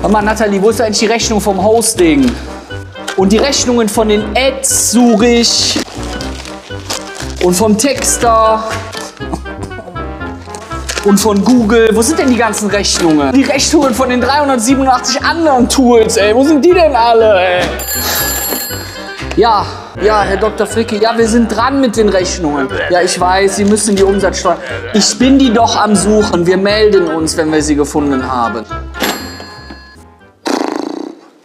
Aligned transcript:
Hör 0.00 0.08
mal, 0.08 0.22
Nathalie, 0.22 0.62
wo 0.62 0.70
ist 0.70 0.80
eigentlich 0.80 1.00
die 1.00 1.06
Rechnung 1.06 1.40
vom 1.40 1.62
Hosting? 1.62 2.30
Und 3.16 3.32
die 3.32 3.38
Rechnungen 3.38 3.88
von 3.88 4.08
den 4.08 4.24
Ads 4.36 4.92
suche 4.92 5.26
ich. 5.26 5.80
Und 7.42 7.54
vom 7.54 7.76
Texter. 7.76 8.62
Und 11.04 11.18
von 11.18 11.42
Google. 11.44 11.90
Wo 11.92 12.02
sind 12.02 12.18
denn 12.18 12.30
die 12.30 12.36
ganzen 12.36 12.70
Rechnungen? 12.70 13.32
Die 13.32 13.42
Rechnungen 13.42 13.92
von 13.92 14.08
den 14.08 14.20
387 14.20 15.24
anderen 15.24 15.68
Tools, 15.68 16.16
ey. 16.16 16.34
Wo 16.34 16.44
sind 16.44 16.64
die 16.64 16.74
denn 16.74 16.94
alle, 16.94 17.40
ey? 17.40 17.64
Ja, 19.36 19.66
ja, 20.02 20.22
Herr 20.22 20.36
Dr. 20.36 20.66
Fricke, 20.66 20.96
ja, 20.96 21.16
wir 21.16 21.26
sind 21.26 21.48
dran 21.48 21.80
mit 21.80 21.96
den 21.96 22.08
Rechnungen. 22.08 22.68
Ja, 22.90 23.00
ich 23.02 23.18
weiß, 23.18 23.56
Sie 23.56 23.64
müssen 23.64 23.96
die 23.96 24.02
Umsatzsteuer. 24.02 24.58
Ich 24.94 25.18
bin 25.18 25.38
die 25.38 25.52
doch 25.52 25.76
am 25.76 25.96
Suchen. 25.96 26.46
Wir 26.46 26.56
melden 26.56 27.08
uns, 27.08 27.36
wenn 27.36 27.52
wir 27.52 27.62
sie 27.62 27.74
gefunden 27.74 28.28
haben. 28.30 28.64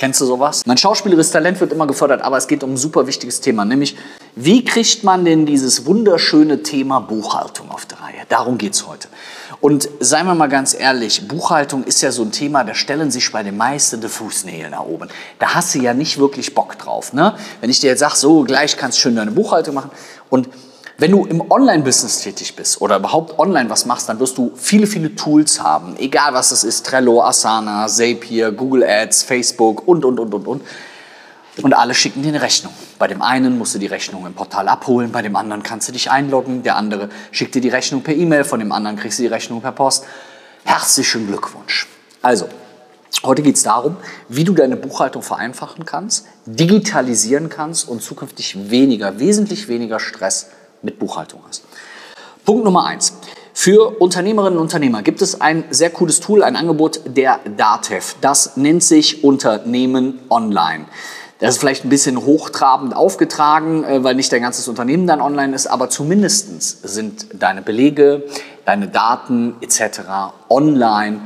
Kennst 0.04 0.20
du 0.20 0.26
sowas? 0.26 0.66
Mein 0.66 0.76
schauspielerisches 0.76 1.32
Talent 1.32 1.62
wird 1.62 1.72
immer 1.72 1.88
gefördert, 1.88 2.24
aber 2.24 2.36
es 2.36 2.50
geht 2.50 2.62
um 2.62 2.74
ein 2.74 2.78
super 2.78 3.08
wichtiges 3.08 3.40
Thema, 3.40 3.64
nämlich 3.64 3.96
wie 4.36 4.66
kriegt 4.66 5.06
man 5.06 5.24
denn 5.24 5.46
dieses 5.46 5.86
wunderschöne 5.86 6.62
Thema 6.62 7.00
Buchhaltung 7.00 7.72
auf 7.72 7.86
die 7.86 7.96
Reihe? 7.96 8.26
Darum 8.28 8.58
geht 8.58 8.74
es 8.74 8.86
heute. 8.86 9.08
Und 9.62 9.88
seien 10.02 10.26
wir 10.26 10.36
mal 10.36 10.50
ganz 10.50 10.74
ehrlich, 10.74 11.26
Buchhaltung 11.30 11.86
ist 11.86 12.02
ja 12.02 12.12
so 12.12 12.24
ein 12.24 12.34
Thema, 12.34 12.66
da 12.66 12.74
stellen 12.74 13.12
sich 13.12 13.32
bei 13.32 13.44
den 13.44 13.56
meisten 13.56 14.02
die 14.02 14.10
Fußnägel 14.10 14.72
nach 14.72 14.84
oben. 14.84 15.08
Da 15.40 15.56
hast 15.56 15.74
du 15.74 15.80
ja 15.80 15.94
nicht 15.94 16.20
wirklich 16.20 16.54
Bock 16.54 16.78
drauf. 16.78 17.14
Ne? 17.14 17.36
Wenn 17.62 17.70
ich 17.70 17.80
dir 17.80 17.92
jetzt 17.92 18.02
sage, 18.02 18.18
so 18.18 18.44
gleich 18.44 18.76
kannst 18.76 18.98
du 18.98 19.04
schön 19.04 19.16
deine 19.16 19.32
Buchhaltung 19.32 19.74
machen 19.74 19.92
und 20.30 20.50
wenn 20.98 21.12
du 21.12 21.26
im 21.26 21.50
Online-Business 21.50 22.22
tätig 22.22 22.56
bist 22.56 22.80
oder 22.82 22.98
überhaupt 22.98 23.40
online 23.40 23.70
was 23.70 23.86
machst, 23.86 24.10
dann 24.10 24.20
wirst 24.20 24.38
du 24.38 24.52
viele, 24.56 24.86
viele 24.86 25.16
Tools 25.16 25.62
haben. 25.62 25.96
Egal 25.98 26.34
was 26.34 26.50
das 26.50 26.64
ist, 26.64 26.86
Trello, 26.86 27.24
Asana, 27.24 27.88
Zapier, 27.88 28.52
Google 28.52 28.84
Ads, 28.84 29.24
Facebook 29.24 29.88
und, 29.88 30.06
und, 30.06 30.20
und, 30.20 30.34
und, 30.34 30.48
und. 30.48 30.62
Und 31.62 31.74
alle 31.74 31.94
schicken 31.94 32.24
dir 32.24 32.30
eine 32.30 32.42
Rechnung. 32.42 32.74
Bei 32.98 33.08
dem 33.08 33.22
einen 33.22 33.58
musst 33.58 33.76
du 33.76 33.80
die 33.80 33.88
Rechnung 33.88 34.26
im 34.26 34.34
Portal 34.34 34.68
abholen, 34.68 35.12
bei 35.12 35.22
dem 35.22 35.36
anderen 35.36 35.62
kannst 35.62 35.88
du 35.88 35.92
dich 35.92 36.10
einloggen, 36.10 36.64
der 36.64 36.78
andere 36.78 37.10
schickt 37.32 37.54
dir 37.54 37.62
die 37.62 37.70
Rechnung 37.70 38.02
per 38.02 38.16
E-Mail, 38.16 38.44
von 38.44 38.60
dem 38.60 38.72
anderen 38.72 38.98
kriegst 38.98 39.20
du 39.20 39.24
die 39.24 39.30
Rechnung 39.30 39.62
per 39.62 39.72
Post. 39.72 40.06
Herzlichen 40.64 41.28
Glückwunsch. 41.28 41.88
Also, 42.22 42.48
heute 43.24 43.42
geht 43.44 43.56
es 43.56 43.64
darum, 43.64 43.98
wie 44.30 44.44
du 44.44 44.54
deine 44.54 44.76
Buchhaltung 44.76 45.22
vereinfachen 45.22 45.86
kannst, 45.86 46.26
digitalisieren 46.46 47.50
kannst 47.50 47.88
und 47.88 48.02
zukünftig 48.02 48.72
weniger, 48.72 49.20
wesentlich 49.20 49.68
weniger 49.68 50.00
Stress 50.00 50.48
mit 50.84 51.00
Buchhaltung 51.00 51.42
hast. 51.48 51.64
Punkt 52.46 52.64
Nummer 52.64 52.86
eins. 52.86 53.18
Für 53.54 54.02
Unternehmerinnen 54.02 54.58
und 54.58 54.64
Unternehmer 54.64 55.04
gibt 55.04 55.22
es 55.22 55.40
ein 55.40 55.64
sehr 55.70 55.90
cooles 55.90 56.20
Tool, 56.20 56.44
ein 56.44 56.56
Angebot 56.56 57.02
der 57.06 57.40
DATEV. 57.58 58.16
Das 58.20 58.58
nennt 58.58 58.84
sich 58.84 59.24
Unternehmen 59.24 60.20
Online. 60.30 60.86
Das 61.40 61.56
ist 61.56 61.60
vielleicht 61.60 61.84
ein 61.86 61.90
bisschen 61.90 62.26
hochtrabend 62.26 62.96
aufgetragen, 62.96 63.84
äh, 63.84 64.04
weil 64.04 64.16
nicht 64.16 64.32
dein 64.32 64.42
ganzes 64.42 64.68
Unternehmen 64.68 65.08
dann 65.08 65.22
online 65.22 65.54
ist, 65.56 65.68
aber 65.68 65.90
zumindest 65.90 66.88
sind 66.88 67.28
deine 67.34 67.62
Belege, 67.62 68.24
deine 68.66 68.88
Daten 68.88 69.56
etc. 69.62 70.02
online 70.50 71.22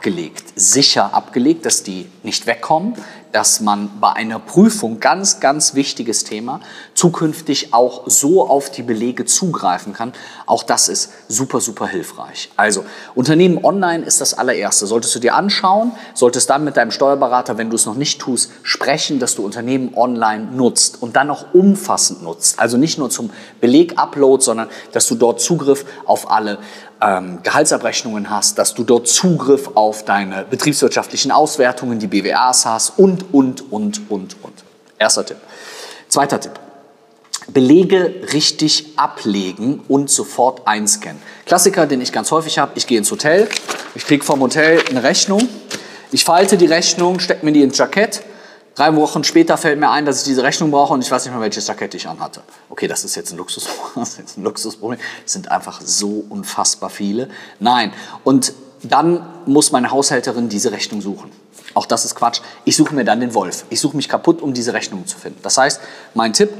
abgelegt, 0.00 0.54
sicher 0.56 1.12
abgelegt, 1.12 1.66
dass 1.66 1.82
die 1.82 2.08
nicht 2.22 2.46
wegkommen, 2.46 2.94
dass 3.32 3.60
man 3.60 4.00
bei 4.00 4.10
einer 4.14 4.38
Prüfung, 4.38 4.98
ganz, 4.98 5.40
ganz 5.40 5.74
wichtiges 5.74 6.24
Thema, 6.24 6.60
zukünftig 6.94 7.74
auch 7.74 8.04
so 8.06 8.48
auf 8.48 8.70
die 8.70 8.82
Belege 8.82 9.26
zugreifen 9.26 9.92
kann. 9.92 10.14
Auch 10.46 10.62
das 10.62 10.88
ist 10.88 11.12
super, 11.28 11.60
super 11.60 11.86
hilfreich. 11.86 12.50
Also, 12.56 12.86
Unternehmen 13.14 13.62
online 13.62 14.02
ist 14.02 14.22
das 14.22 14.32
allererste. 14.32 14.86
Solltest 14.86 15.14
du 15.14 15.18
dir 15.18 15.34
anschauen, 15.34 15.92
solltest 16.14 16.48
dann 16.48 16.64
mit 16.64 16.78
deinem 16.78 16.92
Steuerberater, 16.92 17.58
wenn 17.58 17.68
du 17.68 17.76
es 17.76 17.84
noch 17.84 17.94
nicht 17.94 18.22
tust, 18.22 18.52
sprechen, 18.62 19.18
dass 19.18 19.34
du 19.34 19.44
Unternehmen 19.44 19.92
online 19.94 20.46
nutzt 20.46 21.02
und 21.02 21.14
dann 21.14 21.28
auch 21.30 21.52
umfassend 21.52 22.22
nutzt. 22.22 22.58
Also 22.58 22.78
nicht 22.78 22.98
nur 22.98 23.10
zum 23.10 23.30
Beleg-Upload, 23.60 24.42
sondern 24.42 24.70
dass 24.92 25.06
du 25.06 25.14
dort 25.14 25.42
Zugriff 25.42 25.84
auf 26.06 26.30
alle 26.30 26.58
ähm, 27.00 27.40
Gehaltsabrechnungen 27.42 28.30
hast, 28.30 28.58
dass 28.58 28.74
du 28.74 28.84
dort 28.84 29.08
Zugriff 29.08 29.70
auf 29.74 29.89
deine 30.04 30.44
betriebswirtschaftlichen 30.44 31.30
Auswertungen, 31.30 31.98
die 31.98 32.06
BWAs 32.06 32.66
hast 32.66 32.98
und, 32.98 33.32
und, 33.32 33.72
und, 33.72 34.10
und, 34.10 34.36
und. 34.42 34.64
Erster 34.98 35.26
Tipp. 35.26 35.38
Zweiter 36.08 36.40
Tipp. 36.40 36.52
Belege 37.48 38.14
richtig 38.32 38.92
ablegen 38.96 39.80
und 39.88 40.10
sofort 40.10 40.66
einscannen. 40.66 41.20
Klassiker, 41.46 41.86
den 41.86 42.00
ich 42.00 42.12
ganz 42.12 42.30
häufig 42.30 42.58
habe, 42.58 42.72
ich 42.76 42.86
gehe 42.86 42.98
ins 42.98 43.10
Hotel, 43.10 43.48
ich 43.94 44.06
kriege 44.06 44.24
vom 44.24 44.40
Hotel 44.40 44.82
eine 44.88 45.02
Rechnung, 45.02 45.48
ich 46.12 46.24
falte 46.24 46.56
die 46.56 46.66
Rechnung, 46.66 47.18
stecke 47.18 47.44
mir 47.44 47.52
die 47.52 47.62
ins 47.62 47.78
Jackett, 47.78 48.22
Drei 48.80 48.94
Wochen 48.96 49.24
später 49.24 49.58
fällt 49.58 49.78
mir 49.78 49.90
ein, 49.90 50.06
dass 50.06 50.20
ich 50.20 50.24
diese 50.24 50.42
Rechnung 50.42 50.70
brauche 50.70 50.94
und 50.94 51.02
ich 51.02 51.10
weiß 51.10 51.24
nicht 51.24 51.34
mehr, 51.34 51.42
welches 51.42 51.66
Jackett 51.66 51.94
ich 51.94 52.08
anhatte. 52.08 52.40
Okay, 52.68 52.86
das 52.86 53.04
ist 53.04 53.14
jetzt 53.14 53.32
ein, 53.32 53.36
Luxus, 53.36 53.68
das 53.94 54.10
ist 54.10 54.18
jetzt 54.18 54.38
ein 54.38 54.44
Luxusproblem. 54.44 54.98
Es 55.26 55.32
sind 55.32 55.50
einfach 55.50 55.80
so 55.84 56.24
unfassbar 56.28 56.88
viele. 56.88 57.28
Nein. 57.58 57.92
Und 58.24 58.54
dann 58.82 59.26
muss 59.46 59.72
meine 59.72 59.90
Haushälterin 59.90 60.48
diese 60.48 60.72
Rechnung 60.72 61.00
suchen. 61.00 61.30
Auch 61.74 61.86
das 61.86 62.04
ist 62.04 62.14
Quatsch. 62.14 62.40
Ich 62.64 62.76
suche 62.76 62.94
mir 62.94 63.04
dann 63.04 63.20
den 63.20 63.34
Wolf. 63.34 63.64
Ich 63.70 63.80
suche 63.80 63.96
mich 63.96 64.08
kaputt, 64.08 64.42
um 64.42 64.54
diese 64.54 64.72
Rechnung 64.72 65.06
zu 65.06 65.18
finden. 65.18 65.40
Das 65.42 65.56
heißt, 65.56 65.80
mein 66.14 66.32
Tipp, 66.32 66.50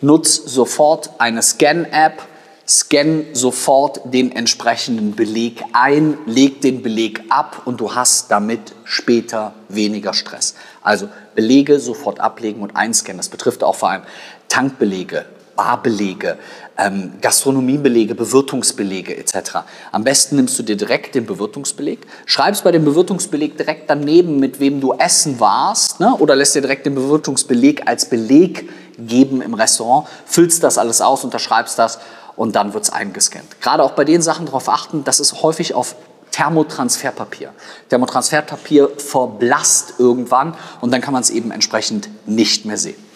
nutz 0.00 0.34
sofort 0.34 1.10
eine 1.18 1.42
Scan-App, 1.42 2.22
scan 2.68 3.24
sofort 3.32 4.00
den 4.04 4.32
entsprechenden 4.32 5.14
Beleg 5.14 5.64
ein, 5.72 6.18
leg 6.26 6.60
den 6.60 6.82
Beleg 6.82 7.22
ab 7.28 7.62
und 7.64 7.80
du 7.80 7.94
hast 7.94 8.30
damit 8.30 8.74
später 8.84 9.54
weniger 9.68 10.14
Stress. 10.14 10.54
Also 10.82 11.08
Belege 11.34 11.80
sofort 11.80 12.20
ablegen 12.20 12.62
und 12.62 12.76
einscannen. 12.76 13.18
Das 13.18 13.28
betrifft 13.28 13.64
auch 13.64 13.74
vor 13.74 13.90
allem 13.90 14.02
Tankbelege, 14.48 15.24
Barbelege, 15.56 16.38
ähm, 16.78 17.14
Gastronomiebelege, 17.20 18.14
Bewirtungsbelege 18.14 19.16
etc. 19.16 19.58
Am 19.90 20.04
besten 20.04 20.36
nimmst 20.36 20.58
du 20.58 20.62
dir 20.62 20.76
direkt 20.76 21.14
den 21.14 21.26
Bewirtungsbeleg, 21.26 22.00
schreibst 22.26 22.64
bei 22.64 22.72
dem 22.72 22.84
Bewirtungsbeleg 22.84 23.56
direkt 23.56 23.88
daneben, 23.90 24.38
mit 24.40 24.60
wem 24.60 24.80
du 24.80 24.92
essen 24.94 25.40
warst, 25.40 26.00
ne? 26.00 26.14
oder 26.18 26.34
lässt 26.36 26.54
dir 26.54 26.62
direkt 26.62 26.86
den 26.86 26.94
Bewirtungsbeleg 26.94 27.86
als 27.86 28.08
Beleg 28.08 28.68
geben 28.98 29.42
im 29.42 29.54
Restaurant, 29.54 30.06
füllst 30.26 30.62
das 30.62 30.78
alles 30.78 31.00
aus, 31.00 31.24
unterschreibst 31.24 31.78
das 31.78 31.98
und 32.36 32.56
dann 32.56 32.74
wird 32.74 32.84
es 32.84 32.90
eingescannt. 32.90 33.60
Gerade 33.60 33.82
auch 33.82 33.92
bei 33.92 34.04
den 34.04 34.22
Sachen 34.22 34.46
darauf 34.46 34.68
achten, 34.68 35.04
das 35.04 35.20
ist 35.20 35.42
häufig 35.42 35.74
auf 35.74 35.96
Thermotransferpapier. 36.32 37.52
Thermotransferpapier 37.90 38.90
verblasst 38.96 39.94
irgendwann 39.98 40.54
und 40.80 40.90
dann 40.92 41.00
kann 41.00 41.12
man 41.12 41.22
es 41.22 41.30
eben 41.30 41.50
entsprechend 41.50 42.08
nicht 42.26 42.64
mehr 42.64 42.78
sehen. 42.78 43.11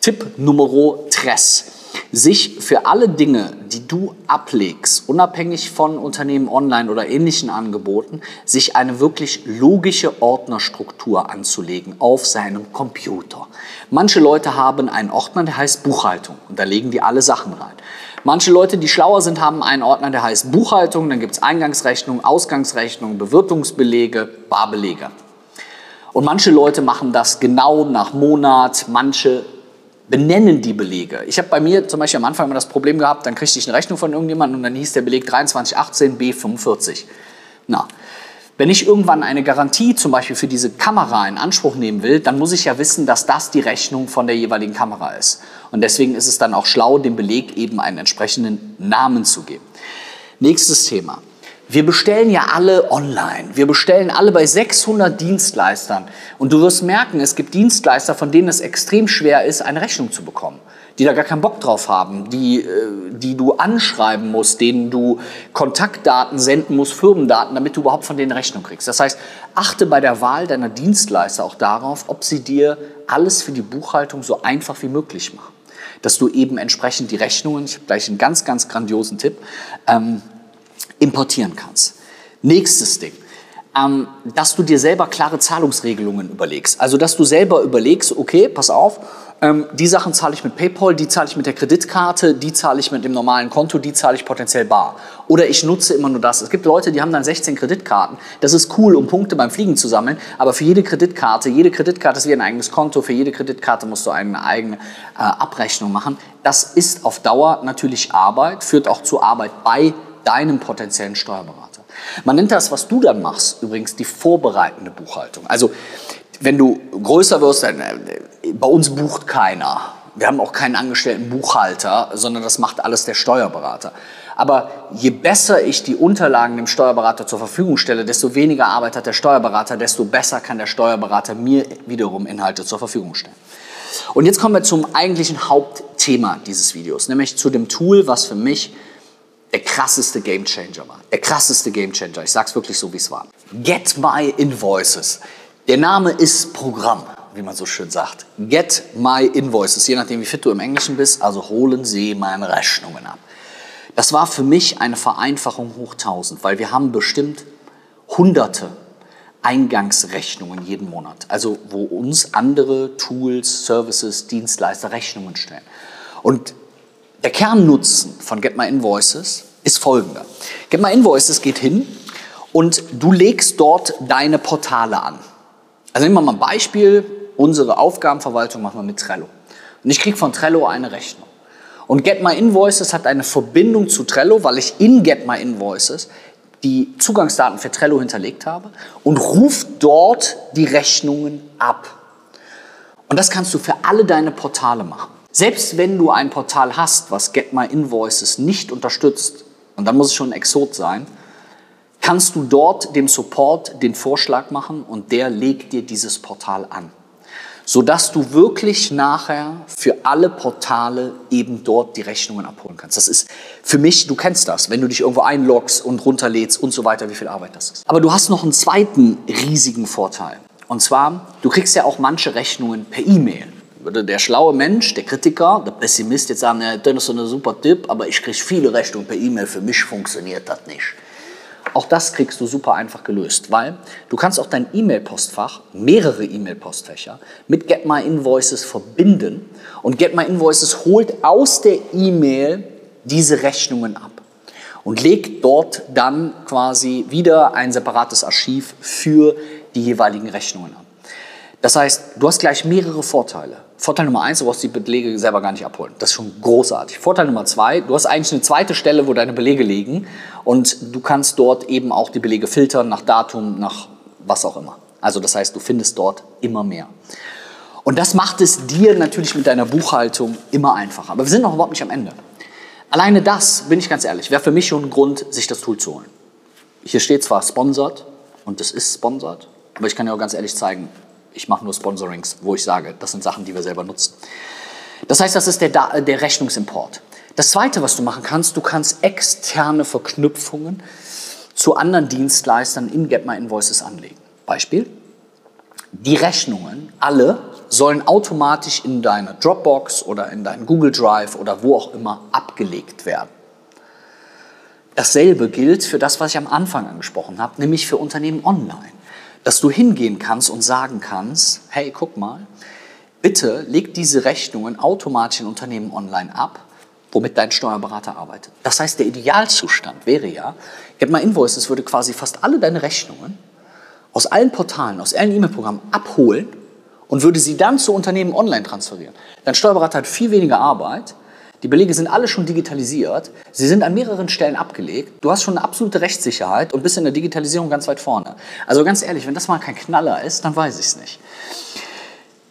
Tipp 0.00 0.38
Nummer 0.38 0.66
3. 1.10 1.34
Sich 2.10 2.56
für 2.60 2.86
alle 2.86 3.06
Dinge, 3.06 3.52
die 3.70 3.86
du 3.86 4.14
ablegst, 4.26 5.06
unabhängig 5.10 5.70
von 5.70 5.98
Unternehmen 5.98 6.48
online 6.48 6.90
oder 6.90 7.06
ähnlichen 7.06 7.50
Angeboten, 7.50 8.22
sich 8.46 8.76
eine 8.76 8.98
wirklich 8.98 9.42
logische 9.44 10.22
Ordnerstruktur 10.22 11.28
anzulegen 11.28 11.96
auf 11.98 12.26
seinem 12.26 12.72
Computer. 12.72 13.46
Manche 13.90 14.20
Leute 14.20 14.54
haben 14.56 14.88
einen 14.88 15.10
Ordner, 15.10 15.44
der 15.44 15.58
heißt 15.58 15.82
Buchhaltung 15.82 16.36
und 16.48 16.58
da 16.58 16.64
legen 16.64 16.90
die 16.90 17.02
alle 17.02 17.20
Sachen 17.20 17.52
rein. 17.52 17.74
Manche 18.24 18.50
Leute, 18.50 18.78
die 18.78 18.88
schlauer 18.88 19.20
sind, 19.20 19.38
haben 19.38 19.62
einen 19.62 19.82
Ordner, 19.82 20.08
der 20.08 20.22
heißt 20.22 20.50
Buchhaltung, 20.50 21.10
dann 21.10 21.20
gibt 21.20 21.34
es 21.34 21.42
Eingangsrechnung, 21.42 22.24
Ausgangsrechnung, 22.24 23.18
Bewirtungsbelege, 23.18 24.30
Barbelege. 24.48 25.10
Und 26.14 26.24
manche 26.24 26.50
Leute 26.50 26.80
machen 26.80 27.12
das 27.12 27.38
genau 27.38 27.84
nach 27.84 28.14
Monat, 28.14 28.86
manche 28.88 29.44
benennen 30.10 30.60
die 30.60 30.72
Belege. 30.72 31.22
Ich 31.26 31.38
habe 31.38 31.48
bei 31.48 31.60
mir 31.60 31.86
zum 31.86 32.00
Beispiel 32.00 32.18
am 32.18 32.24
Anfang 32.24 32.46
immer 32.46 32.54
das 32.54 32.68
Problem 32.68 32.98
gehabt, 32.98 33.26
dann 33.26 33.36
kriegte 33.36 33.58
ich 33.58 33.68
eine 33.68 33.76
Rechnung 33.76 33.96
von 33.96 34.12
irgendjemandem 34.12 34.58
und 34.58 34.64
dann 34.64 34.74
hieß 34.74 34.92
der 34.92 35.02
Beleg 35.02 35.28
2318 35.28 36.18
B45. 36.18 37.04
Na, 37.68 37.86
wenn 38.58 38.68
ich 38.68 38.86
irgendwann 38.86 39.22
eine 39.22 39.42
Garantie 39.42 39.94
zum 39.94 40.10
Beispiel 40.10 40.36
für 40.36 40.48
diese 40.48 40.70
Kamera 40.70 41.26
in 41.28 41.38
Anspruch 41.38 41.76
nehmen 41.76 42.02
will, 42.02 42.20
dann 42.20 42.38
muss 42.38 42.52
ich 42.52 42.64
ja 42.64 42.76
wissen, 42.76 43.06
dass 43.06 43.24
das 43.24 43.50
die 43.50 43.60
Rechnung 43.60 44.08
von 44.08 44.26
der 44.26 44.36
jeweiligen 44.36 44.74
Kamera 44.74 45.12
ist. 45.12 45.42
Und 45.70 45.80
deswegen 45.80 46.14
ist 46.14 46.26
es 46.26 46.38
dann 46.38 46.52
auch 46.52 46.66
schlau, 46.66 46.98
dem 46.98 47.16
Beleg 47.16 47.56
eben 47.56 47.80
einen 47.80 47.98
entsprechenden 47.98 48.74
Namen 48.78 49.24
zu 49.24 49.44
geben. 49.44 49.64
Nächstes 50.40 50.84
Thema. 50.84 51.22
Wir 51.72 51.86
bestellen 51.86 52.30
ja 52.30 52.46
alle 52.52 52.90
online. 52.90 53.50
Wir 53.54 53.66
bestellen 53.66 54.10
alle 54.10 54.32
bei 54.32 54.44
600 54.44 55.20
Dienstleistern. 55.20 56.08
Und 56.38 56.52
du 56.52 56.60
wirst 56.60 56.82
merken, 56.82 57.20
es 57.20 57.36
gibt 57.36 57.54
Dienstleister, 57.54 58.16
von 58.16 58.32
denen 58.32 58.48
es 58.48 58.60
extrem 58.60 59.06
schwer 59.06 59.44
ist, 59.44 59.62
eine 59.62 59.80
Rechnung 59.80 60.10
zu 60.10 60.24
bekommen 60.24 60.58
die 61.00 61.06
da 61.06 61.14
gar 61.14 61.24
keinen 61.24 61.40
Bock 61.40 61.60
drauf 61.60 61.88
haben, 61.88 62.28
die, 62.28 62.60
äh, 62.60 63.10
die 63.10 63.34
du 63.34 63.54
anschreiben 63.54 64.30
musst, 64.30 64.60
denen 64.60 64.90
du 64.90 65.18
Kontaktdaten 65.54 66.38
senden 66.38 66.76
musst, 66.76 66.92
Firmendaten, 66.92 67.54
damit 67.54 67.74
du 67.74 67.80
überhaupt 67.80 68.04
von 68.04 68.18
denen 68.18 68.32
Rechnung 68.32 68.62
kriegst. 68.62 68.86
Das 68.86 69.00
heißt, 69.00 69.18
achte 69.54 69.86
bei 69.86 70.02
der 70.02 70.20
Wahl 70.20 70.46
deiner 70.46 70.68
Dienstleister 70.68 71.42
auch 71.42 71.54
darauf, 71.54 72.04
ob 72.08 72.22
sie 72.22 72.40
dir 72.40 72.76
alles 73.06 73.42
für 73.42 73.52
die 73.52 73.62
Buchhaltung 73.62 74.22
so 74.22 74.42
einfach 74.42 74.76
wie 74.82 74.88
möglich 74.88 75.32
machen. 75.32 75.54
Dass 76.02 76.18
du 76.18 76.28
eben 76.28 76.58
entsprechend 76.58 77.10
die 77.10 77.16
Rechnungen, 77.16 77.64
ich 77.64 77.76
habe 77.76 77.86
gleich 77.86 78.08
einen 78.08 78.18
ganz, 78.18 78.44
ganz 78.44 78.68
grandiosen 78.68 79.16
Tipp, 79.16 79.38
ähm, 79.86 80.20
importieren 81.00 81.56
kannst. 81.56 81.96
Nächstes 82.42 82.98
Ding. 83.00 83.12
ähm, 83.76 84.08
dass 84.34 84.56
du 84.56 84.64
dir 84.64 84.80
selber 84.80 85.06
klare 85.06 85.38
Zahlungsregelungen 85.38 86.28
überlegst. 86.30 86.80
Also, 86.80 86.96
dass 86.96 87.16
du 87.16 87.22
selber 87.22 87.62
überlegst, 87.62 88.16
okay, 88.16 88.48
pass 88.48 88.68
auf, 88.68 88.98
ähm, 89.42 89.66
die 89.72 89.86
Sachen 89.86 90.12
zahle 90.12 90.34
ich 90.34 90.44
mit 90.44 90.56
PayPal, 90.56 90.94
die 90.94 91.08
zahle 91.08 91.28
ich 91.28 91.36
mit 91.36 91.46
der 91.46 91.54
Kreditkarte, 91.54 92.34
die 92.34 92.52
zahle 92.52 92.80
ich 92.80 92.92
mit 92.92 93.04
dem 93.04 93.12
normalen 93.12 93.48
Konto, 93.48 93.78
die 93.78 93.94
zahle 93.94 94.16
ich 94.16 94.26
potenziell 94.26 94.66
bar. 94.66 94.96
Oder 95.28 95.48
ich 95.48 95.64
nutze 95.64 95.94
immer 95.94 96.10
nur 96.10 96.20
das. 96.20 96.42
Es 96.42 96.50
gibt 96.50 96.66
Leute, 96.66 96.92
die 96.92 97.00
haben 97.00 97.12
dann 97.12 97.24
16 97.24 97.54
Kreditkarten. 97.54 98.18
Das 98.40 98.52
ist 98.52 98.76
cool, 98.76 98.94
um 98.96 99.06
Punkte 99.06 99.36
beim 99.36 99.50
Fliegen 99.50 99.76
zu 99.76 99.88
sammeln, 99.88 100.18
aber 100.36 100.52
für 100.52 100.64
jede 100.64 100.82
Kreditkarte, 100.82 101.48
jede 101.48 101.70
Kreditkarte 101.70 102.18
ist 102.18 102.26
wie 102.26 102.34
ein 102.34 102.42
eigenes 102.42 102.70
Konto, 102.70 103.00
für 103.00 103.14
jede 103.14 103.32
Kreditkarte 103.32 103.86
musst 103.86 104.06
du 104.06 104.10
eine 104.10 104.44
eigene 104.44 104.76
äh, 104.76 104.78
Abrechnung 105.22 105.90
machen. 105.90 106.18
Das 106.42 106.64
ist 106.64 107.04
auf 107.06 107.20
Dauer 107.20 107.62
natürlich 107.64 108.12
Arbeit, 108.12 108.62
führt 108.62 108.88
auch 108.88 109.02
zu 109.02 109.22
Arbeit 109.22 109.52
bei 109.64 109.94
deinem 110.24 110.60
potenziellen 110.60 111.16
Steuerberater. 111.16 111.82
Man 112.24 112.36
nennt 112.36 112.50
das, 112.50 112.70
was 112.70 112.88
du 112.88 113.00
dann 113.00 113.22
machst, 113.22 113.62
übrigens 113.62 113.96
die 113.96 114.04
vorbereitende 114.04 114.90
Buchhaltung. 114.90 115.46
Also 115.46 115.70
wenn 116.40 116.56
du 116.56 116.80
größer 117.02 117.40
wirst, 117.40 117.62
dann, 117.62 117.80
äh, 117.80 118.52
bei 118.52 118.66
uns 118.66 118.90
bucht 118.90 119.26
keiner. 119.26 119.94
Wir 120.14 120.26
haben 120.26 120.40
auch 120.40 120.52
keinen 120.52 120.76
angestellten 120.76 121.30
Buchhalter, 121.30 122.10
sondern 122.14 122.42
das 122.42 122.58
macht 122.58 122.84
alles 122.84 123.04
der 123.04 123.14
Steuerberater. 123.14 123.92
Aber 124.36 124.70
je 124.92 125.10
besser 125.10 125.62
ich 125.62 125.82
die 125.82 125.94
Unterlagen 125.94 126.56
dem 126.56 126.66
Steuerberater 126.66 127.26
zur 127.26 127.38
Verfügung 127.38 127.76
stelle, 127.76 128.04
desto 128.04 128.34
weniger 128.34 128.66
Arbeit 128.66 128.96
hat 128.96 129.06
der 129.06 129.12
Steuerberater, 129.12 129.76
desto 129.76 130.04
besser 130.06 130.40
kann 130.40 130.58
der 130.58 130.66
Steuerberater 130.66 131.34
mir 131.34 131.66
wiederum 131.86 132.26
Inhalte 132.26 132.64
zur 132.64 132.78
Verfügung 132.78 133.14
stellen. 133.14 133.36
Und 134.14 134.24
jetzt 134.24 134.40
kommen 134.40 134.54
wir 134.54 134.62
zum 134.62 134.94
eigentlichen 134.94 135.48
Hauptthema 135.48 136.38
dieses 136.46 136.74
Videos, 136.74 137.08
nämlich 137.08 137.36
zu 137.36 137.50
dem 137.50 137.68
Tool, 137.68 138.06
was 138.06 138.24
für 138.24 138.34
mich 138.34 138.72
der 139.52 139.60
krasseste 139.60 140.20
Gamechanger 140.20 140.86
war. 140.86 141.00
Der 141.10 141.20
krasseste 141.20 141.70
Gamechanger. 141.70 142.22
Ich 142.22 142.32
sag's 142.32 142.54
wirklich 142.54 142.78
so, 142.78 142.92
wie 142.92 142.98
es 142.98 143.10
war. 143.10 143.26
Get 143.62 143.96
My 143.98 144.32
Invoices. 144.36 145.20
Der 145.66 145.76
Name 145.76 146.10
ist 146.10 146.52
Programm, 146.52 147.04
wie 147.34 147.42
man 147.42 147.54
so 147.54 147.66
schön 147.66 147.90
sagt. 147.90 148.26
Get 148.38 148.82
My 148.94 149.26
Invoices. 149.26 149.86
Je 149.86 149.96
nachdem, 149.96 150.20
wie 150.20 150.24
fit 150.24 150.44
du 150.44 150.50
im 150.50 150.60
Englischen 150.60 150.96
bist, 150.96 151.22
also 151.22 151.48
holen 151.48 151.84
Sie 151.84 152.14
meine 152.14 152.48
Rechnungen 152.48 153.04
ab. 153.06 153.18
Das 153.96 154.12
war 154.12 154.26
für 154.26 154.44
mich 154.44 154.80
eine 154.80 154.96
Vereinfachung 154.96 155.74
hoch 155.76 155.92
1000, 155.92 156.44
weil 156.44 156.58
wir 156.58 156.70
haben 156.70 156.92
bestimmt 156.92 157.44
hunderte 158.08 158.70
Eingangsrechnungen 159.42 160.64
jeden 160.64 160.88
Monat. 160.90 161.26
Also 161.28 161.58
wo 161.68 161.84
uns 161.84 162.34
andere 162.34 162.96
Tools, 162.96 163.66
Services, 163.66 164.26
Dienstleister 164.26 164.92
Rechnungen 164.92 165.36
stellen. 165.36 165.64
Und 166.22 166.54
der 167.22 167.30
Kernnutzen 167.30 168.14
von 168.18 168.40
Get 168.40 168.56
My 168.56 168.68
Invoices 168.68 169.44
ist 169.64 169.78
folgender. 169.78 170.24
Get 170.70 170.80
My 170.80 170.92
Invoices 170.92 171.42
geht 171.42 171.58
hin 171.58 171.86
und 172.52 172.82
du 172.92 173.12
legst 173.12 173.60
dort 173.60 173.94
deine 174.00 174.38
Portale 174.38 175.02
an. 175.02 175.18
Also 175.92 176.06
nehmen 176.06 176.14
wir 176.14 176.22
mal 176.22 176.32
ein 176.32 176.38
Beispiel. 176.38 177.04
Unsere 177.36 177.78
Aufgabenverwaltung 177.78 178.62
machen 178.62 178.78
wir 178.78 178.82
mit 178.82 178.98
Trello. 178.98 179.26
Und 179.82 179.90
ich 179.90 180.00
kriege 180.00 180.16
von 180.16 180.32
Trello 180.32 180.66
eine 180.66 180.92
Rechnung. 180.92 181.28
Und 181.86 182.04
Get 182.04 182.22
My 182.22 182.36
Invoices 182.36 182.92
hat 182.92 183.06
eine 183.06 183.24
Verbindung 183.24 183.88
zu 183.88 184.04
Trello, 184.04 184.42
weil 184.44 184.58
ich 184.58 184.74
in 184.78 185.02
Get 185.02 185.26
My 185.26 185.40
Invoices 185.40 186.08
die 186.62 186.94
Zugangsdaten 186.98 187.58
für 187.58 187.70
Trello 187.70 187.98
hinterlegt 187.98 188.46
habe 188.46 188.70
und 189.02 189.16
ruft 189.16 189.66
dort 189.80 190.36
die 190.52 190.66
Rechnungen 190.66 191.42
ab. 191.58 191.88
Und 193.08 193.18
das 193.18 193.30
kannst 193.30 193.52
du 193.54 193.58
für 193.58 193.74
alle 193.82 194.04
deine 194.04 194.30
Portale 194.30 194.84
machen. 194.84 195.10
Selbst 195.32 195.76
wenn 195.76 195.96
du 195.96 196.10
ein 196.10 196.28
Portal 196.28 196.76
hast, 196.76 197.10
was 197.10 197.32
Get 197.32 197.52
My 197.52 197.66
Invoices 197.66 198.38
nicht 198.38 198.72
unterstützt, 198.72 199.44
und 199.76 199.84
dann 199.84 199.96
muss 199.96 200.08
es 200.08 200.14
schon 200.14 200.30
ein 200.30 200.32
Exot 200.32 200.74
sein, 200.74 201.06
kannst 202.00 202.34
du 202.34 202.42
dort 202.42 202.96
dem 202.96 203.06
Support 203.06 203.82
den 203.82 203.94
Vorschlag 203.94 204.50
machen 204.50 204.82
und 204.82 205.12
der 205.12 205.30
legt 205.30 205.72
dir 205.72 205.82
dieses 205.82 206.18
Portal 206.18 206.66
an. 206.70 206.90
Sodass 207.64 208.10
du 208.10 208.32
wirklich 208.32 208.90
nachher 208.90 209.64
für 209.68 209.98
alle 210.02 210.28
Portale 210.28 211.12
eben 211.30 211.62
dort 211.62 211.96
die 211.96 212.00
Rechnungen 212.00 212.44
abholen 212.44 212.76
kannst. 212.76 212.96
Das 212.96 213.06
ist 213.06 213.28
für 213.62 213.78
mich, 213.78 214.08
du 214.08 214.16
kennst 214.16 214.48
das, 214.48 214.70
wenn 214.70 214.80
du 214.80 214.88
dich 214.88 215.00
irgendwo 215.00 215.20
einloggst 215.20 215.84
und 215.84 216.04
runterlädst 216.04 216.60
und 216.60 216.72
so 216.72 216.84
weiter, 216.84 217.08
wie 217.08 217.14
viel 217.14 217.28
Arbeit 217.28 217.54
das 217.54 217.70
ist. 217.70 217.88
Aber 217.88 218.00
du 218.00 218.12
hast 218.12 218.28
noch 218.28 218.42
einen 218.42 218.52
zweiten 218.52 219.18
riesigen 219.28 219.86
Vorteil. 219.86 220.40
Und 220.66 220.82
zwar, 220.82 221.28
du 221.42 221.48
kriegst 221.48 221.76
ja 221.76 221.84
auch 221.84 222.00
manche 222.00 222.34
Rechnungen 222.34 222.86
per 222.86 223.06
E-Mail 223.06 223.52
würde 223.82 224.04
der 224.04 224.18
schlaue 224.18 224.52
Mensch, 224.54 224.94
der 224.94 225.04
Kritiker, 225.04 225.62
der 225.64 225.72
Pessimist 225.72 226.28
jetzt 226.28 226.40
sagen, 226.40 226.60
ja, 226.60 226.76
das 226.76 226.94
ist 226.94 227.08
ein 227.10 227.26
super 227.26 227.60
Tipp, 227.60 227.86
aber 227.88 228.06
ich 228.08 228.22
kriege 228.22 228.36
viele 228.36 228.72
Rechnungen 228.72 229.06
per 229.06 229.16
E-Mail, 229.16 229.46
für 229.46 229.60
mich 229.60 229.82
funktioniert 229.82 230.48
das 230.48 230.66
nicht. 230.66 230.94
Auch 231.72 231.86
das 231.86 232.12
kriegst 232.12 232.40
du 232.40 232.46
super 232.46 232.74
einfach 232.74 233.04
gelöst, 233.04 233.50
weil 233.50 233.76
du 234.08 234.16
kannst 234.16 234.40
auch 234.40 234.46
dein 234.46 234.66
E-Mail-Postfach, 234.72 235.60
mehrere 235.72 236.24
E-Mail-Postfächer, 236.24 237.20
mit 237.46 237.68
Get 237.68 237.86
My 237.86 238.02
Invoices 238.02 238.64
verbinden 238.64 239.48
und 239.82 239.98
Get 239.98 240.14
My 240.14 240.24
Invoices 240.24 240.84
holt 240.84 241.22
aus 241.22 241.60
der 241.60 241.78
E-Mail 241.92 242.64
diese 243.04 243.42
Rechnungen 243.42 243.96
ab 243.96 244.10
und 244.82 245.02
legt 245.02 245.44
dort 245.44 245.82
dann 245.94 246.32
quasi 246.44 247.06
wieder 247.08 247.54
ein 247.54 247.72
separates 247.72 248.24
Archiv 248.24 248.74
für 248.80 249.36
die 249.74 249.84
jeweiligen 249.84 250.28
Rechnungen 250.28 250.74
ab. 250.74 250.84
Das 251.62 251.76
heißt, 251.76 252.02
du 252.16 252.26
hast 252.26 252.40
gleich 252.40 252.64
mehrere 252.64 253.02
Vorteile. 253.02 253.58
Vorteil 253.80 254.04
Nummer 254.04 254.20
eins, 254.20 254.40
du 254.40 254.44
brauchst 254.44 254.62
die 254.62 254.68
Belege 254.68 255.18
selber 255.18 255.40
gar 255.40 255.52
nicht 255.52 255.64
abholen. 255.64 255.94
Das 255.98 256.10
ist 256.10 256.14
schon 256.16 256.38
großartig. 256.42 256.98
Vorteil 256.98 257.24
Nummer 257.24 257.46
zwei, 257.46 257.80
du 257.80 257.94
hast 257.94 258.04
eigentlich 258.04 258.30
eine 258.30 258.42
zweite 258.42 258.74
Stelle, 258.74 259.06
wo 259.06 259.14
deine 259.14 259.32
Belege 259.32 259.62
liegen 259.62 260.06
und 260.44 260.94
du 260.94 261.00
kannst 261.00 261.38
dort 261.38 261.64
eben 261.64 261.90
auch 261.90 262.10
die 262.10 262.18
Belege 262.18 262.46
filtern 262.46 262.90
nach 262.90 263.00
Datum, 263.00 263.58
nach 263.58 263.88
was 264.18 264.44
auch 264.44 264.58
immer. 264.58 264.76
Also 265.00 265.18
das 265.18 265.34
heißt, 265.34 265.56
du 265.56 265.60
findest 265.60 265.96
dort 265.96 266.22
immer 266.42 266.62
mehr. 266.62 266.88
Und 267.82 267.98
das 267.98 268.12
macht 268.12 268.42
es 268.42 268.66
dir 268.66 268.98
natürlich 268.98 269.34
mit 269.34 269.46
deiner 269.46 269.64
Buchhaltung 269.64 270.36
immer 270.50 270.74
einfacher. 270.74 271.12
Aber 271.12 271.24
wir 271.24 271.30
sind 271.30 271.40
noch 271.40 271.54
überhaupt 271.54 271.72
nicht 271.72 271.82
am 271.82 271.88
Ende. 271.88 272.12
Alleine 272.90 273.22
das, 273.22 273.62
bin 273.70 273.78
ich 273.78 273.88
ganz 273.88 274.04
ehrlich, 274.04 274.30
wäre 274.30 274.42
für 274.42 274.50
mich 274.50 274.68
schon 274.68 274.84
ein 274.84 274.90
Grund, 274.90 275.24
sich 275.32 275.46
das 275.46 275.62
Tool 275.62 275.78
zu 275.78 275.94
holen. 275.94 276.06
Hier 276.84 277.00
steht 277.00 277.24
zwar 277.24 277.40
sponsored 277.40 278.04
und 278.44 278.60
das 278.60 278.72
ist 278.72 278.92
sponsored, 278.92 279.48
aber 279.74 279.86
ich 279.86 279.96
kann 279.96 280.04
dir 280.04 280.12
auch 280.12 280.18
ganz 280.18 280.34
ehrlich 280.34 280.54
zeigen, 280.54 280.90
ich 281.32 281.48
mache 281.48 281.64
nur 281.64 281.74
Sponsorings, 281.74 282.38
wo 282.42 282.54
ich 282.54 282.64
sage, 282.64 282.94
das 282.98 283.12
sind 283.12 283.22
Sachen, 283.22 283.44
die 283.44 283.54
wir 283.54 283.62
selber 283.62 283.84
nutzen. 283.84 284.14
Das 285.08 285.20
heißt, 285.20 285.34
das 285.34 285.48
ist 285.48 285.60
der, 285.60 285.68
der 286.00 286.20
Rechnungsimport. 286.20 287.02
Das 287.36 287.50
Zweite, 287.50 287.82
was 287.82 287.96
du 287.96 288.02
machen 288.02 288.22
kannst, 288.22 288.56
du 288.56 288.60
kannst 288.60 289.02
externe 289.02 289.84
Verknüpfungen 289.84 290.82
zu 291.54 291.76
anderen 291.76 292.08
Dienstleistern 292.08 292.88
in 292.88 293.08
Get 293.08 293.26
My 293.26 293.36
Invoices 293.36 293.82
anlegen. 293.82 294.16
Beispiel, 294.46 294.90
die 295.92 296.16
Rechnungen, 296.16 296.92
alle, 297.00 297.38
sollen 297.68 298.06
automatisch 298.06 298.84
in 298.84 299.00
deine 299.02 299.34
Dropbox 299.40 300.02
oder 300.04 300.30
in 300.30 300.44
deinen 300.44 300.66
Google 300.66 300.90
Drive 300.90 301.36
oder 301.36 301.62
wo 301.62 301.76
auch 301.76 301.94
immer 301.94 302.22
abgelegt 302.32 303.06
werden. 303.06 303.28
Dasselbe 304.96 305.48
gilt 305.48 305.84
für 305.84 305.98
das, 305.98 306.20
was 306.20 306.32
ich 306.32 306.38
am 306.38 306.46
Anfang 306.46 306.88
angesprochen 306.88 307.38
habe, 307.38 307.60
nämlich 307.60 307.86
für 307.86 307.96
Unternehmen 307.96 308.44
online 308.44 308.99
dass 309.44 309.60
du 309.60 309.70
hingehen 309.70 310.18
kannst 310.18 310.50
und 310.50 310.62
sagen 310.62 311.00
kannst, 311.00 311.62
hey, 311.68 311.90
guck 311.90 312.16
mal, 312.16 312.46
bitte 313.22 313.64
leg 313.68 313.94
diese 313.94 314.24
Rechnungen 314.24 314.78
automatisch 314.78 315.40
in 315.40 315.46
Unternehmen 315.46 315.92
online 315.92 316.34
ab, 316.34 316.60
womit 317.12 317.36
dein 317.38 317.50
Steuerberater 317.50 318.16
arbeitet. 318.16 318.52
Das 318.62 318.80
heißt, 318.80 318.98
der 318.98 319.06
Idealzustand 319.06 320.06
wäre 320.06 320.26
ja, 320.26 320.54
Get 320.98 321.10
My 321.10 321.20
Invoices 321.22 321.68
würde 321.68 321.82
quasi 321.82 322.12
fast 322.12 322.44
alle 322.44 322.58
deine 322.58 322.82
Rechnungen 322.82 323.38
aus 324.12 324.26
allen 324.26 324.50
Portalen, 324.50 325.00
aus 325.00 325.14
allen 325.14 325.32
E-Mail-Programmen 325.32 325.80
abholen 325.90 326.48
und 327.08 327.22
würde 327.22 327.40
sie 327.40 327.56
dann 327.56 327.78
zu 327.78 327.92
Unternehmen 327.92 328.34
online 328.34 328.62
transferieren. 328.62 329.14
Dein 329.44 329.54
Steuerberater 329.54 329.98
hat 329.98 330.06
viel 330.06 330.30
weniger 330.30 330.58
Arbeit, 330.58 331.14
die 331.62 331.68
Belege 331.68 331.92
sind 331.92 332.06
alle 332.06 332.26
schon 332.26 332.46
digitalisiert. 332.46 333.30
Sie 333.52 333.68
sind 333.68 333.82
an 333.82 333.92
mehreren 333.92 334.28
Stellen 334.28 334.56
abgelegt. 334.56 335.12
Du 335.20 335.30
hast 335.30 335.42
schon 335.42 335.58
eine 335.58 335.64
absolute 335.64 336.00
Rechtssicherheit 336.00 336.72
und 336.72 336.82
bist 336.82 336.96
in 336.96 337.04
der 337.04 337.12
Digitalisierung 337.12 337.68
ganz 337.68 337.86
weit 337.86 338.00
vorne. 338.00 338.36
Also 338.66 338.82
ganz 338.82 339.02
ehrlich, 339.02 339.26
wenn 339.26 339.34
das 339.34 339.48
mal 339.48 339.58
kein 339.58 339.74
Knaller 339.74 340.22
ist, 340.22 340.44
dann 340.44 340.56
weiß 340.56 340.78
ich 340.78 340.86
es 340.86 340.96
nicht. 340.96 341.20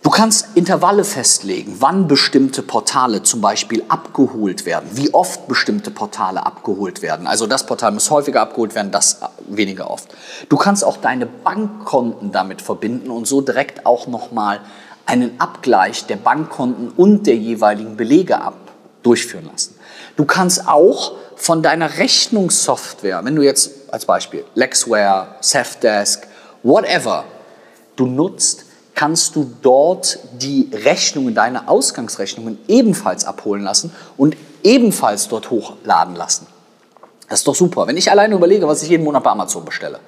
Du 0.02 0.12
kannst 0.12 0.56
Intervalle 0.56 1.04
festlegen, 1.04 1.78
wann 1.80 2.08
bestimmte 2.08 2.62
Portale 2.62 3.22
zum 3.24 3.42
Beispiel 3.42 3.84
abgeholt 3.90 4.66
werden, 4.66 4.90
wie 4.94 5.14
oft 5.14 5.48
bestimmte 5.48 5.92
Portale 5.92 6.46
abgeholt 6.46 7.02
werden. 7.02 7.28
Also 7.28 7.48
das 7.48 7.66
Portal 7.66 7.92
muss 7.92 8.10
häufiger 8.10 8.42
abgeholt 8.42 8.76
werden, 8.76 8.92
das 8.92 9.20
weniger 9.48 9.90
oft. 9.92 10.08
Du 10.48 10.56
kannst 10.56 10.86
auch 10.86 10.98
deine 10.98 11.26
Bankkonten 11.26 12.32
damit 12.32 12.62
verbinden 12.62 13.10
und 13.10 13.28
so 13.28 13.42
direkt 13.42 13.86
auch 13.86 14.08
nochmal 14.08 14.62
einen 15.06 15.40
Abgleich 15.40 16.06
der 16.06 16.16
Bankkonten 16.16 16.90
und 16.90 17.28
der 17.28 17.36
jeweiligen 17.36 17.98
Belege 17.98 18.40
ab 18.40 18.69
durchführen 19.04 19.50
lassen. 19.52 19.76
Du 20.16 20.26
kannst 20.26 20.68
auch 20.68 21.14
von 21.36 21.64
deiner 21.64 21.98
Rechnungssoftware, 21.98 23.24
wenn 23.24 23.36
du 23.36 23.42
jetzt 23.42 23.72
als 23.92 24.06
Beispiel 24.06 24.44
Lexware, 24.56 25.36
Safdesk, 25.42 26.28
whatever 26.64 27.24
du 27.96 28.06
nutzt, 28.06 28.66
kannst 28.96 29.36
du 29.38 29.50
dort 29.62 30.20
die 30.34 30.70
Rechnungen, 30.74 31.34
deine 31.34 31.70
Ausgangsrechnungen 31.70 32.58
ebenfalls 32.68 33.24
abholen 33.24 33.64
lassen 33.64 33.96
und 34.18 34.36
ebenfalls 34.64 35.30
dort 35.30 35.50
hochladen 35.50 36.16
lassen. 36.16 36.48
Das 37.30 37.40
ist 37.40 37.48
doch 37.48 37.56
super. 37.56 37.88
Wenn 37.88 37.96
ich 37.96 38.12
alleine 38.12 38.36
überlege, 38.36 38.68
was 38.68 38.84
ich 38.84 38.90
jeden 38.90 39.06
Monat 39.06 39.24
bei 39.24 39.30
Amazon 39.32 39.64
bestelle 39.64 40.00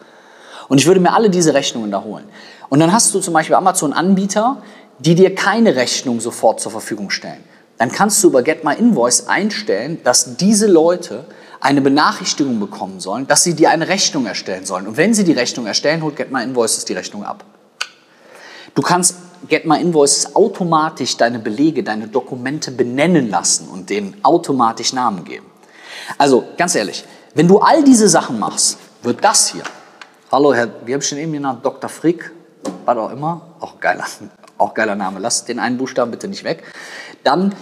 Und 0.68 0.80
ich 0.80 0.88
würde 0.88 1.00
mir 1.00 1.14
alle 1.14 1.30
diese 1.30 1.54
Rechnungen 1.54 1.92
da 1.92 2.04
holen. 2.04 2.26
Und 2.68 2.80
dann 2.80 2.92
hast 2.92 3.14
du 3.14 3.20
zum 3.20 3.34
Beispiel 3.34 3.56
Amazon-Anbieter, 3.56 4.62
die 5.00 5.16
dir 5.16 5.36
keine 5.36 5.76
Rechnung 5.76 6.20
sofort 6.20 6.60
zur 6.60 6.72
Verfügung 6.72 7.10
stellen. 7.10 7.44
Dann 7.82 7.92
kannst 7.92 8.24
du 8.24 8.28
über 8.28 8.44
Get 8.44 8.64
My 8.64 8.76
Invoice 8.76 9.26
einstellen, 9.26 10.04
dass 10.04 10.38
diese 10.38 10.68
Leute 10.68 11.26
eine 11.60 11.82
Benachrichtigung 11.82 12.60
bekommen 12.60 13.00
sollen, 13.00 13.26
dass 13.26 13.44
sie 13.44 13.56
dir 13.56 13.72
eine 13.72 13.88
Rechnung 13.88 14.28
erstellen 14.28 14.68
sollen. 14.68 14.86
Und 14.86 14.98
wenn 14.98 15.16
sie 15.16 15.24
die 15.24 15.32
Rechnung 15.32 15.66
erstellen, 15.66 16.04
holt 16.04 16.16
Get 16.16 16.32
My 16.32 16.44
Invoices 16.44 16.86
die 16.86 16.94
Rechnung 16.94 17.26
ab. 17.26 17.44
Du 18.76 18.84
kannst 18.84 19.16
Get 19.50 19.66
My 19.66 19.82
Invoices 19.82 20.36
automatisch 20.36 21.18
deine 21.18 21.40
Belege, 21.40 21.82
deine 21.82 22.08
Dokumente 22.08 22.70
benennen 22.70 23.32
lassen 23.32 23.68
und 23.68 23.90
denen 23.90 24.16
automatisch 24.22 24.94
Namen 24.94 25.24
geben. 25.24 25.48
Also 26.20 26.44
ganz 26.58 26.76
ehrlich, 26.76 27.04
wenn 27.34 27.48
du 27.48 27.58
all 27.58 27.84
diese 27.84 28.08
Sachen 28.08 28.38
machst, 28.38 28.78
wird 29.02 29.24
das 29.24 29.48
hier, 29.48 29.64
hallo 30.32 30.54
Herr, 30.54 30.68
wie 30.86 30.94
habe 30.94 31.02
ich 31.02 31.10
den 31.10 31.18
eben 31.18 31.34
genannt, 31.34 31.66
Dr. 31.66 31.90
Frick, 31.90 32.32
was 32.86 32.96
auch 32.96 33.10
immer, 33.10 33.56
auch 33.60 33.80
geiler, 33.80 34.06
auch 34.60 34.76
geiler 34.76 34.94
Name, 34.94 35.20
lass 35.20 35.46
den 35.46 35.58
einen 35.58 35.80
Buchstaben 35.80 36.12
bitte 36.12 36.28
nicht 36.28 36.44
weg, 36.44 36.64
dann 37.24 37.56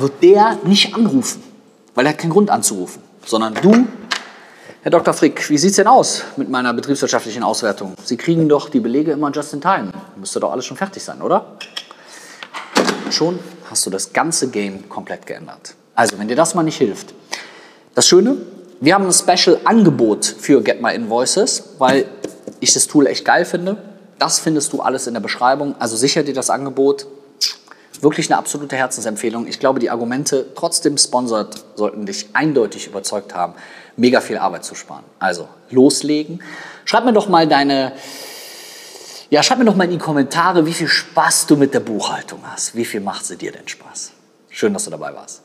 wird 0.00 0.22
der 0.22 0.58
nicht 0.64 0.94
anrufen, 0.94 1.42
weil 1.94 2.06
er 2.06 2.12
hat 2.12 2.18
keinen 2.18 2.30
Grund 2.30 2.50
anzurufen, 2.50 3.02
sondern 3.24 3.54
du, 3.54 3.86
Herr 4.82 4.90
Dr. 4.90 5.12
Frick, 5.12 5.50
wie 5.50 5.58
sieht 5.58 5.70
es 5.70 5.76
denn 5.76 5.86
aus 5.86 6.24
mit 6.36 6.48
meiner 6.48 6.72
betriebswirtschaftlichen 6.72 7.42
Auswertung? 7.42 7.94
Sie 8.02 8.16
kriegen 8.16 8.48
doch 8.48 8.70
die 8.70 8.80
Belege 8.80 9.12
immer 9.12 9.30
just 9.30 9.52
in 9.52 9.60
time. 9.60 9.92
Müsste 10.16 10.40
doch 10.40 10.52
alles 10.52 10.64
schon 10.64 10.76
fertig 10.76 11.02
sein, 11.02 11.20
oder? 11.20 11.58
Schon 13.10 13.38
hast 13.70 13.84
du 13.84 13.90
das 13.90 14.12
ganze 14.12 14.48
Game 14.48 14.88
komplett 14.88 15.26
geändert. 15.26 15.74
Also, 15.94 16.18
wenn 16.18 16.28
dir 16.28 16.36
das 16.36 16.54
mal 16.54 16.62
nicht 16.62 16.78
hilft. 16.78 17.12
Das 17.94 18.08
Schöne, 18.08 18.36
wir 18.80 18.94
haben 18.94 19.04
ein 19.04 19.12
Special-Angebot 19.12 20.24
für 20.24 20.62
Get 20.62 20.80
My 20.80 20.94
Invoices, 20.94 21.74
weil 21.78 22.06
ich 22.60 22.72
das 22.72 22.86
Tool 22.86 23.06
echt 23.06 23.26
geil 23.26 23.44
finde. 23.44 23.76
Das 24.18 24.38
findest 24.38 24.72
du 24.72 24.80
alles 24.80 25.06
in 25.06 25.12
der 25.12 25.20
Beschreibung. 25.20 25.74
Also 25.78 25.96
sicher 25.96 26.22
dir 26.22 26.32
das 26.32 26.48
Angebot. 26.48 27.06
Wirklich 28.02 28.30
eine 28.30 28.38
absolute 28.38 28.76
Herzensempfehlung. 28.76 29.46
Ich 29.46 29.60
glaube, 29.60 29.78
die 29.78 29.90
Argumente, 29.90 30.46
trotzdem 30.54 30.96
sponsert, 30.96 31.64
sollten 31.74 32.06
dich 32.06 32.30
eindeutig 32.32 32.86
überzeugt 32.86 33.34
haben, 33.34 33.54
mega 33.96 34.20
viel 34.20 34.38
Arbeit 34.38 34.64
zu 34.64 34.74
sparen. 34.74 35.04
Also 35.18 35.48
loslegen. 35.70 36.42
Schreib 36.86 37.04
mir 37.04 37.12
doch 37.12 37.28
mal 37.28 37.46
deine, 37.46 37.92
ja, 39.28 39.42
schreib 39.42 39.58
mir 39.58 39.66
doch 39.66 39.76
mal 39.76 39.84
in 39.84 39.90
die 39.90 39.98
Kommentare, 39.98 40.64
wie 40.64 40.72
viel 40.72 40.88
Spaß 40.88 41.46
du 41.46 41.56
mit 41.56 41.74
der 41.74 41.80
Buchhaltung 41.80 42.40
hast. 42.44 42.74
Wie 42.74 42.84
viel 42.86 43.00
macht 43.00 43.26
sie 43.26 43.36
dir 43.36 43.52
denn 43.52 43.68
Spaß? 43.68 44.12
Schön, 44.48 44.72
dass 44.72 44.84
du 44.84 44.90
dabei 44.90 45.14
warst. 45.14 45.42